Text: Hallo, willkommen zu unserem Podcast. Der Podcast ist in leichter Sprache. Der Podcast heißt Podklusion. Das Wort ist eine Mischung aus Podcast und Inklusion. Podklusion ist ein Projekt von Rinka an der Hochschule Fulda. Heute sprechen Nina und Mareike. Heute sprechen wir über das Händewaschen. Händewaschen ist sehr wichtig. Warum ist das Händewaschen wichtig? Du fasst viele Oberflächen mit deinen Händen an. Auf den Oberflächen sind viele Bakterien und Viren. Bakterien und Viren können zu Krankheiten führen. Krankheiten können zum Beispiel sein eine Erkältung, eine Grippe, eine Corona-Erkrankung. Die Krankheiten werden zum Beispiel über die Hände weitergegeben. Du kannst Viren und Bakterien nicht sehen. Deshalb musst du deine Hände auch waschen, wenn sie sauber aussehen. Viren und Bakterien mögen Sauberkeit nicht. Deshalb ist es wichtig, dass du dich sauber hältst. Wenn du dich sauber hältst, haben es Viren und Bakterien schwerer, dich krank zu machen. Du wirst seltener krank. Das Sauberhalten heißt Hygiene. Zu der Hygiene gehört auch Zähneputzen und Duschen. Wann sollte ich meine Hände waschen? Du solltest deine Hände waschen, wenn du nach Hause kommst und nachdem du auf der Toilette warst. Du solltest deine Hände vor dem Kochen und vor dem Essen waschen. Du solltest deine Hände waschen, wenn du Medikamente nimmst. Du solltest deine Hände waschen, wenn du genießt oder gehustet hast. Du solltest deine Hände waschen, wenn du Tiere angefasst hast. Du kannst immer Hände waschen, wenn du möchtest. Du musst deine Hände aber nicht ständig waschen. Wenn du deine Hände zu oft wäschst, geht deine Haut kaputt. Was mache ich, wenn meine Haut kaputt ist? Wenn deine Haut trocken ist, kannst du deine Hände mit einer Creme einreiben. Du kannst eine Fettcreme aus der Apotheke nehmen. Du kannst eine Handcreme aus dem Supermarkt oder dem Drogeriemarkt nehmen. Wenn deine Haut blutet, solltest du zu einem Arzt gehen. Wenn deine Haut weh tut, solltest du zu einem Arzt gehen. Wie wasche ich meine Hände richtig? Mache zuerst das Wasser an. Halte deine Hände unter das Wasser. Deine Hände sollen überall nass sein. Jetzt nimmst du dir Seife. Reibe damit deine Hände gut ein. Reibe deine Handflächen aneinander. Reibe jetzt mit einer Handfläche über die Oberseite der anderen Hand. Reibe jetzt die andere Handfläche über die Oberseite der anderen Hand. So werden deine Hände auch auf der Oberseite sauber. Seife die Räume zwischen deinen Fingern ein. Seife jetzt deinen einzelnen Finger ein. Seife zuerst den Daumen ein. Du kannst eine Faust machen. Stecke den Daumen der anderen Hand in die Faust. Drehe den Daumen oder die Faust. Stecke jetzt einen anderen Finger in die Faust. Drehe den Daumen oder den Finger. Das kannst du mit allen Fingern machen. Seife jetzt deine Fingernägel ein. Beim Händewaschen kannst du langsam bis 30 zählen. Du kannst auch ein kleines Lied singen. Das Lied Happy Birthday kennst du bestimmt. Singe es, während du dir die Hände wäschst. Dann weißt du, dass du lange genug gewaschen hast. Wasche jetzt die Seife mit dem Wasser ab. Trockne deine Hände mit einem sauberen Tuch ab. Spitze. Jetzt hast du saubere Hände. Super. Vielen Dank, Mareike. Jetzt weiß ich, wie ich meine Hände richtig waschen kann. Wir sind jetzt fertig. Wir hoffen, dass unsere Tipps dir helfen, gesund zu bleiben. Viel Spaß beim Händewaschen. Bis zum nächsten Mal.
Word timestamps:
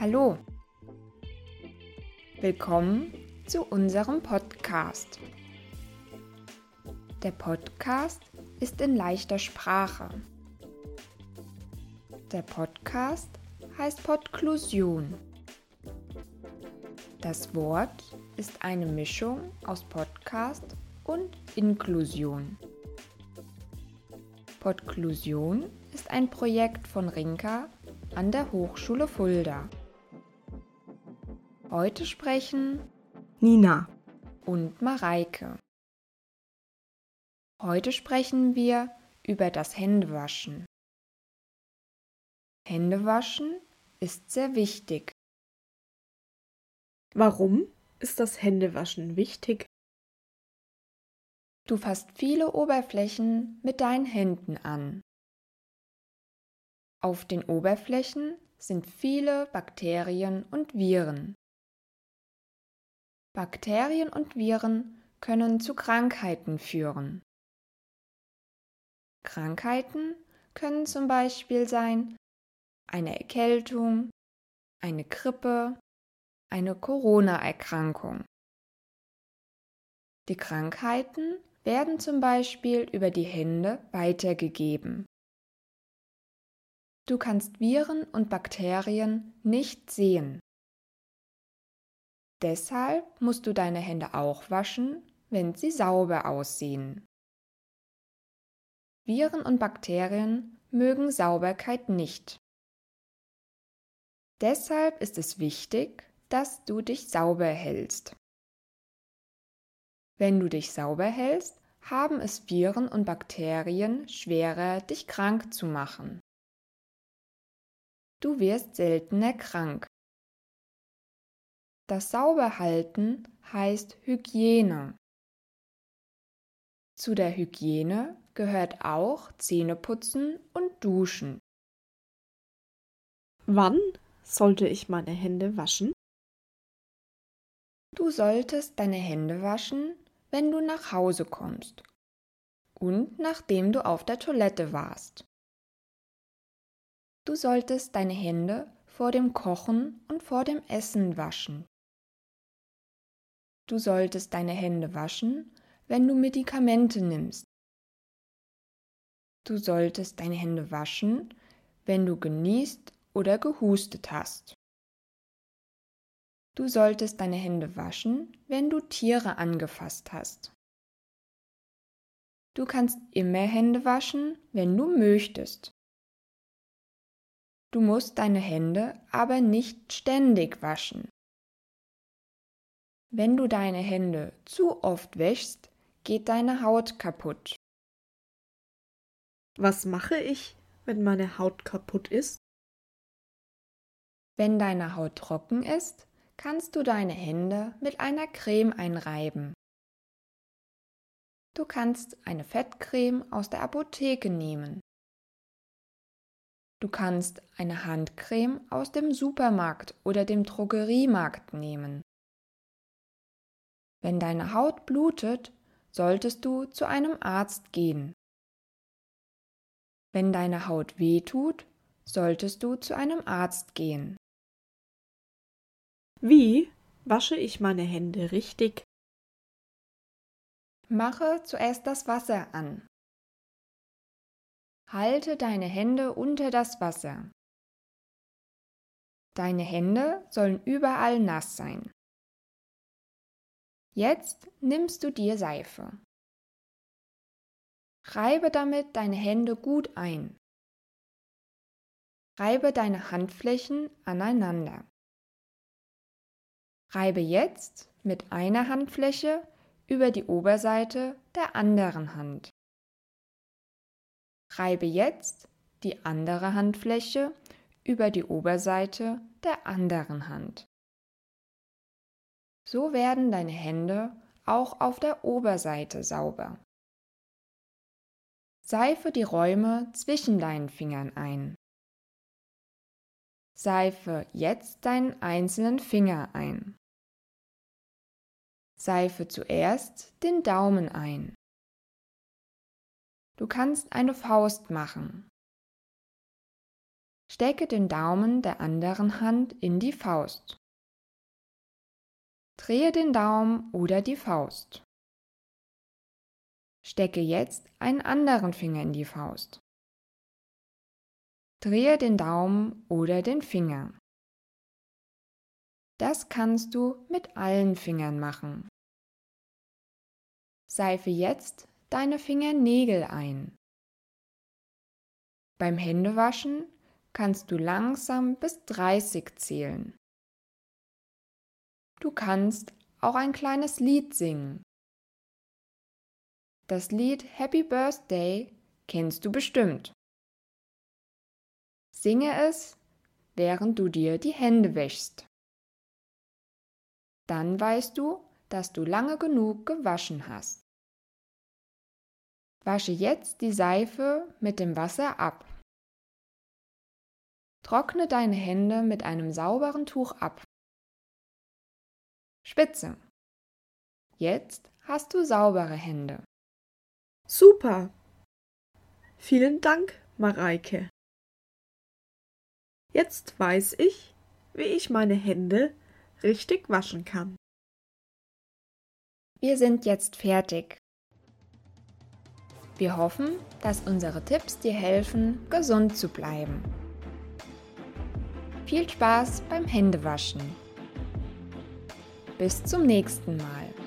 Hallo, 0.00 0.36
willkommen 2.40 3.14
zu 3.46 3.62
unserem 3.62 4.20
Podcast. 4.20 5.20
Der 7.22 7.30
Podcast 7.30 8.20
ist 8.58 8.80
in 8.80 8.96
leichter 8.96 9.38
Sprache. 9.38 10.08
Der 12.32 12.42
Podcast 12.42 13.30
heißt 13.78 14.02
Podklusion. 14.02 15.14
Das 17.20 17.54
Wort 17.54 18.02
ist 18.36 18.64
eine 18.64 18.86
Mischung 18.86 19.52
aus 19.66 19.84
Podcast 19.84 20.64
und 21.04 21.36
Inklusion. 21.54 22.58
Podklusion 24.60 25.70
ist 25.94 26.10
ein 26.10 26.28
Projekt 26.28 26.86
von 26.86 27.08
Rinka 27.08 27.70
an 28.14 28.30
der 28.30 28.52
Hochschule 28.52 29.08
Fulda. 29.08 29.70
Heute 31.70 32.04
sprechen 32.04 32.78
Nina 33.40 33.88
und 34.44 34.82
Mareike. 34.82 35.58
Heute 37.62 37.90
sprechen 37.90 38.54
wir 38.54 38.94
über 39.26 39.50
das 39.50 39.78
Händewaschen. 39.78 40.66
Händewaschen 42.68 43.62
ist 43.98 44.30
sehr 44.30 44.54
wichtig. 44.54 45.12
Warum 47.14 47.66
ist 47.98 48.20
das 48.20 48.42
Händewaschen 48.42 49.16
wichtig? 49.16 49.69
Du 51.70 51.76
fasst 51.76 52.10
viele 52.18 52.50
Oberflächen 52.50 53.60
mit 53.62 53.80
deinen 53.80 54.04
Händen 54.04 54.56
an. 54.56 55.02
Auf 57.00 57.24
den 57.24 57.44
Oberflächen 57.44 58.36
sind 58.58 58.88
viele 58.88 59.46
Bakterien 59.52 60.42
und 60.50 60.74
Viren. 60.74 61.36
Bakterien 63.36 64.08
und 64.08 64.34
Viren 64.34 65.00
können 65.20 65.60
zu 65.60 65.74
Krankheiten 65.76 66.58
führen. 66.58 67.22
Krankheiten 69.22 70.16
können 70.54 70.86
zum 70.86 71.06
Beispiel 71.06 71.68
sein 71.68 72.16
eine 72.88 73.16
Erkältung, 73.16 74.10
eine 74.82 75.04
Grippe, 75.04 75.78
eine 76.50 76.74
Corona-Erkrankung. 76.74 78.24
Die 80.28 80.36
Krankheiten 80.36 81.38
werden 81.64 81.98
zum 82.00 82.20
Beispiel 82.20 82.88
über 82.90 83.10
die 83.10 83.24
Hände 83.24 83.86
weitergegeben. 83.92 85.06
Du 87.06 87.18
kannst 87.18 87.60
Viren 87.60 88.04
und 88.04 88.30
Bakterien 88.30 89.34
nicht 89.42 89.90
sehen. 89.90 90.40
Deshalb 92.42 93.20
musst 93.20 93.46
du 93.46 93.52
deine 93.52 93.80
Hände 93.80 94.14
auch 94.14 94.48
waschen, 94.50 95.02
wenn 95.28 95.54
sie 95.54 95.70
sauber 95.70 96.26
aussehen. 96.26 97.04
Viren 99.04 99.42
und 99.42 99.58
Bakterien 99.58 100.60
mögen 100.70 101.10
Sauberkeit 101.10 101.88
nicht. 101.88 102.38
Deshalb 104.40 105.02
ist 105.02 105.18
es 105.18 105.38
wichtig, 105.38 106.04
dass 106.28 106.64
du 106.64 106.80
dich 106.80 107.10
sauber 107.10 107.46
hältst. 107.46 108.16
Wenn 110.20 110.38
du 110.38 110.50
dich 110.50 110.72
sauber 110.72 111.06
hältst, 111.06 111.58
haben 111.80 112.20
es 112.20 112.46
Viren 112.50 112.88
und 112.88 113.06
Bakterien 113.06 114.06
schwerer, 114.06 114.82
dich 114.82 115.06
krank 115.06 115.54
zu 115.54 115.64
machen. 115.64 116.20
Du 118.20 118.38
wirst 118.38 118.76
seltener 118.76 119.32
krank. 119.32 119.86
Das 121.88 122.10
Sauberhalten 122.10 123.26
heißt 123.50 123.96
Hygiene. 124.02 124.94
Zu 126.98 127.14
der 127.14 127.34
Hygiene 127.34 128.22
gehört 128.34 128.84
auch 128.84 129.32
Zähneputzen 129.38 130.38
und 130.52 130.84
Duschen. 130.84 131.38
Wann 133.46 133.78
sollte 134.22 134.68
ich 134.68 134.90
meine 134.90 135.12
Hände 135.12 135.56
waschen? 135.56 135.94
Du 137.96 138.10
solltest 138.10 138.78
deine 138.78 138.96
Hände 138.98 139.40
waschen, 139.40 139.96
wenn 140.30 140.50
du 140.50 140.60
nach 140.60 140.92
Hause 140.92 141.24
kommst 141.24 141.82
und 142.78 143.18
nachdem 143.18 143.72
du 143.72 143.84
auf 143.84 144.04
der 144.04 144.18
Toilette 144.18 144.72
warst. 144.72 145.24
Du 147.26 147.34
solltest 147.36 147.94
deine 147.94 148.14
Hände 148.14 148.72
vor 148.86 149.12
dem 149.12 149.32
Kochen 149.34 150.04
und 150.08 150.22
vor 150.22 150.44
dem 150.44 150.62
Essen 150.68 151.16
waschen. 151.16 151.66
Du 153.66 153.78
solltest 153.78 154.34
deine 154.34 154.52
Hände 154.52 154.94
waschen, 154.94 155.54
wenn 155.86 156.08
du 156.08 156.14
Medikamente 156.14 157.00
nimmst. 157.00 157.44
Du 159.44 159.58
solltest 159.58 160.18
deine 160.20 160.34
Hände 160.34 160.70
waschen, 160.70 161.34
wenn 161.84 162.06
du 162.06 162.18
genießt 162.18 162.92
oder 163.14 163.38
gehustet 163.38 164.10
hast. 164.10 164.54
Du 166.60 166.68
solltest 166.68 167.18
deine 167.18 167.36
Hände 167.36 167.74
waschen, 167.74 168.36
wenn 168.46 168.68
du 168.68 168.80
Tiere 168.80 169.38
angefasst 169.38 170.12
hast. 170.12 170.52
Du 172.54 172.66
kannst 172.66 172.98
immer 173.12 173.46
Hände 173.46 173.86
waschen, 173.86 174.36
wenn 174.52 174.76
du 174.76 174.94
möchtest. 174.94 175.72
Du 177.70 177.80
musst 177.80 178.18
deine 178.18 178.40
Hände 178.40 179.00
aber 179.10 179.40
nicht 179.40 179.90
ständig 179.90 180.60
waschen. 180.60 181.08
Wenn 183.10 183.38
du 183.38 183.46
deine 183.46 183.78
Hände 183.78 184.34
zu 184.44 184.84
oft 184.84 185.16
wäschst, 185.16 185.70
geht 186.04 186.28
deine 186.28 186.60
Haut 186.60 186.98
kaputt. 186.98 187.56
Was 189.56 189.86
mache 189.86 190.18
ich, 190.18 190.56
wenn 190.84 191.02
meine 191.02 191.38
Haut 191.38 191.64
kaputt 191.64 192.08
ist? 192.08 192.36
Wenn 194.36 194.58
deine 194.58 194.94
Haut 194.96 195.16
trocken 195.16 195.62
ist, 195.62 196.06
kannst 196.40 196.74
du 196.74 196.82
deine 196.82 197.12
Hände 197.12 197.74
mit 197.82 198.00
einer 198.00 198.26
Creme 198.26 198.72
einreiben. 198.72 199.52
Du 201.54 201.66
kannst 201.66 202.16
eine 202.26 202.44
Fettcreme 202.44 203.30
aus 203.30 203.50
der 203.50 203.60
Apotheke 203.60 204.30
nehmen. 204.30 204.80
Du 206.80 206.88
kannst 206.88 207.42
eine 207.58 207.84
Handcreme 207.84 208.62
aus 208.70 208.90
dem 208.90 209.12
Supermarkt 209.12 209.94
oder 210.02 210.24
dem 210.24 210.44
Drogeriemarkt 210.44 211.52
nehmen. 211.52 212.00
Wenn 214.00 214.18
deine 214.18 214.54
Haut 214.54 214.86
blutet, 214.86 215.52
solltest 215.90 216.46
du 216.46 216.64
zu 216.64 216.86
einem 216.86 217.18
Arzt 217.20 217.70
gehen. 217.70 218.14
Wenn 220.14 220.32
deine 220.32 220.68
Haut 220.68 220.98
weh 220.98 221.20
tut, 221.20 221.66
solltest 222.06 222.62
du 222.62 222.76
zu 222.76 222.96
einem 222.96 223.20
Arzt 223.26 223.74
gehen. 223.74 224.16
Wie 226.22 226.70
wasche 227.06 227.34
ich 227.34 227.60
meine 227.60 227.82
Hände 227.82 228.30
richtig? 228.30 228.84
Mache 230.88 231.42
zuerst 231.44 231.86
das 231.86 232.06
Wasser 232.08 232.54
an. 232.54 232.86
Halte 234.88 235.38
deine 235.38 235.66
Hände 235.66 236.12
unter 236.12 236.50
das 236.50 236.78
Wasser. 236.78 237.30
Deine 239.34 239.62
Hände 239.62 240.26
sollen 240.30 240.62
überall 240.64 241.20
nass 241.20 241.56
sein. 241.56 241.90
Jetzt 243.94 244.50
nimmst 244.60 245.02
du 245.02 245.10
dir 245.10 245.38
Seife. 245.38 245.98
Reibe 248.08 248.50
damit 248.50 248.94
deine 248.94 249.16
Hände 249.16 249.56
gut 249.56 249.96
ein. 249.96 250.36
Reibe 252.38 252.72
deine 252.72 253.10
Handflächen 253.10 253.88
aneinander. 254.04 254.89
Reibe 256.92 257.20
jetzt 257.20 257.88
mit 258.02 258.32
einer 258.32 258.68
Handfläche 258.68 259.46
über 259.86 260.10
die 260.10 260.24
Oberseite 260.24 261.16
der 261.36 261.54
anderen 261.54 262.16
Hand. 262.16 262.50
Reibe 264.52 264.86
jetzt 264.86 265.48
die 265.84 266.04
andere 266.04 266.54
Handfläche 266.54 267.32
über 267.84 268.10
die 268.10 268.24
Oberseite 268.24 269.20
der 269.44 269.66
anderen 269.66 270.28
Hand. 270.28 270.66
So 272.68 272.92
werden 272.92 273.30
deine 273.30 273.52
Hände 273.52 274.12
auch 274.44 274.80
auf 274.80 274.98
der 274.98 275.24
Oberseite 275.24 276.02
sauber. 276.02 276.58
Seife 278.62 279.12
die 279.12 279.22
Räume 279.22 279.90
zwischen 279.92 280.38
deinen 280.38 280.68
Fingern 280.68 281.16
ein. 281.16 281.54
Seife 283.56 284.26
jetzt 284.32 284.84
deinen 284.84 285.20
einzelnen 285.22 285.78
Finger 285.78 286.30
ein. 286.34 286.79
Seife 288.80 289.28
zuerst 289.28 290.14
den 290.22 290.42
Daumen 290.42 290.88
ein. 290.88 291.34
Du 293.36 293.46
kannst 293.46 293.92
eine 293.92 294.14
Faust 294.14 294.70
machen. 294.70 295.28
Stecke 297.30 297.66
den 297.66 297.88
Daumen 297.88 298.40
der 298.40 298.60
anderen 298.60 299.20
Hand 299.20 299.52
in 299.60 299.80
die 299.80 299.92
Faust. 299.92 300.56
Drehe 302.58 302.90
den 302.90 303.12
Daumen 303.12 303.70
oder 303.72 304.00
die 304.00 304.16
Faust. 304.16 304.82
Stecke 306.82 307.20
jetzt 307.20 307.68
einen 307.78 308.00
anderen 308.00 308.54
Finger 308.54 308.80
in 308.80 308.94
die 308.94 309.04
Faust. 309.04 309.60
Drehe 311.62 311.98
den 311.98 312.16
Daumen 312.16 312.86
oder 312.88 313.20
den 313.20 313.42
Finger. 313.42 313.92
Das 316.00 316.30
kannst 316.30 316.74
du 316.74 317.06
mit 317.10 317.36
allen 317.36 317.76
Fingern 317.76 318.18
machen. 318.18 318.69
Seife 320.70 321.10
jetzt 321.10 321.68
deine 321.90 322.20
Fingernägel 322.20 323.02
ein. 323.02 323.56
Beim 325.58 325.76
Händewaschen 325.76 326.64
kannst 327.12 327.50
du 327.50 327.56
langsam 327.58 328.36
bis 328.36 328.64
30 328.66 329.36
zählen. 329.36 329.96
Du 332.00 332.12
kannst 332.12 332.72
auch 333.00 333.16
ein 333.16 333.32
kleines 333.32 333.80
Lied 333.80 334.14
singen. 334.14 334.62
Das 336.68 336.92
Lied 336.92 337.24
Happy 337.36 337.64
Birthday 337.64 338.56
kennst 338.86 339.24
du 339.24 339.32
bestimmt. 339.32 339.92
Singe 341.92 342.32
es, 342.48 342.78
während 343.34 343.78
du 343.78 343.88
dir 343.88 344.18
die 344.18 344.32
Hände 344.32 344.76
wäschst. 344.76 345.26
Dann 347.26 347.58
weißt 347.58 347.98
du, 347.98 348.24
dass 348.50 348.72
du 348.72 348.84
lange 348.84 349.16
genug 349.18 349.66
gewaschen 349.66 350.28
hast. 350.28 350.62
Wasche 352.64 352.92
jetzt 352.92 353.40
die 353.40 353.52
Seife 353.52 354.32
mit 354.40 354.58
dem 354.58 354.76
Wasser 354.76 355.18
ab. 355.18 355.44
Trockne 357.64 358.06
deine 358.06 358.36
Hände 358.36 358.82
mit 358.82 359.02
einem 359.04 359.32
sauberen 359.32 359.86
Tuch 359.86 360.12
ab. 360.12 360.42
Spitze. 362.46 362.96
Jetzt 364.18 364.70
hast 364.82 365.14
du 365.14 365.24
saubere 365.24 365.74
Hände. 365.74 366.22
Super. 367.26 367.92
Vielen 369.16 369.60
Dank, 369.60 369.94
Mareike. 370.18 370.90
Jetzt 372.92 373.38
weiß 373.38 373.74
ich, 373.78 374.14
wie 374.52 374.64
ich 374.64 374.90
meine 374.90 375.14
Hände 375.14 375.74
richtig 376.22 376.68
waschen 376.68 377.04
kann. 377.04 377.36
Wir 379.42 379.56
sind 379.56 379.86
jetzt 379.86 380.16
fertig. 380.16 380.82
Wir 382.76 382.98
hoffen, 382.98 383.30
dass 383.62 383.80
unsere 383.86 384.22
Tipps 384.22 384.58
dir 384.58 384.74
helfen, 384.74 385.38
gesund 385.48 385.96
zu 385.96 386.08
bleiben. 386.08 386.62
Viel 388.66 388.86
Spaß 388.86 389.40
beim 389.48 389.64
Händewaschen. 389.64 390.42
Bis 392.36 392.62
zum 392.64 392.82
nächsten 392.82 393.38
Mal. 393.38 393.79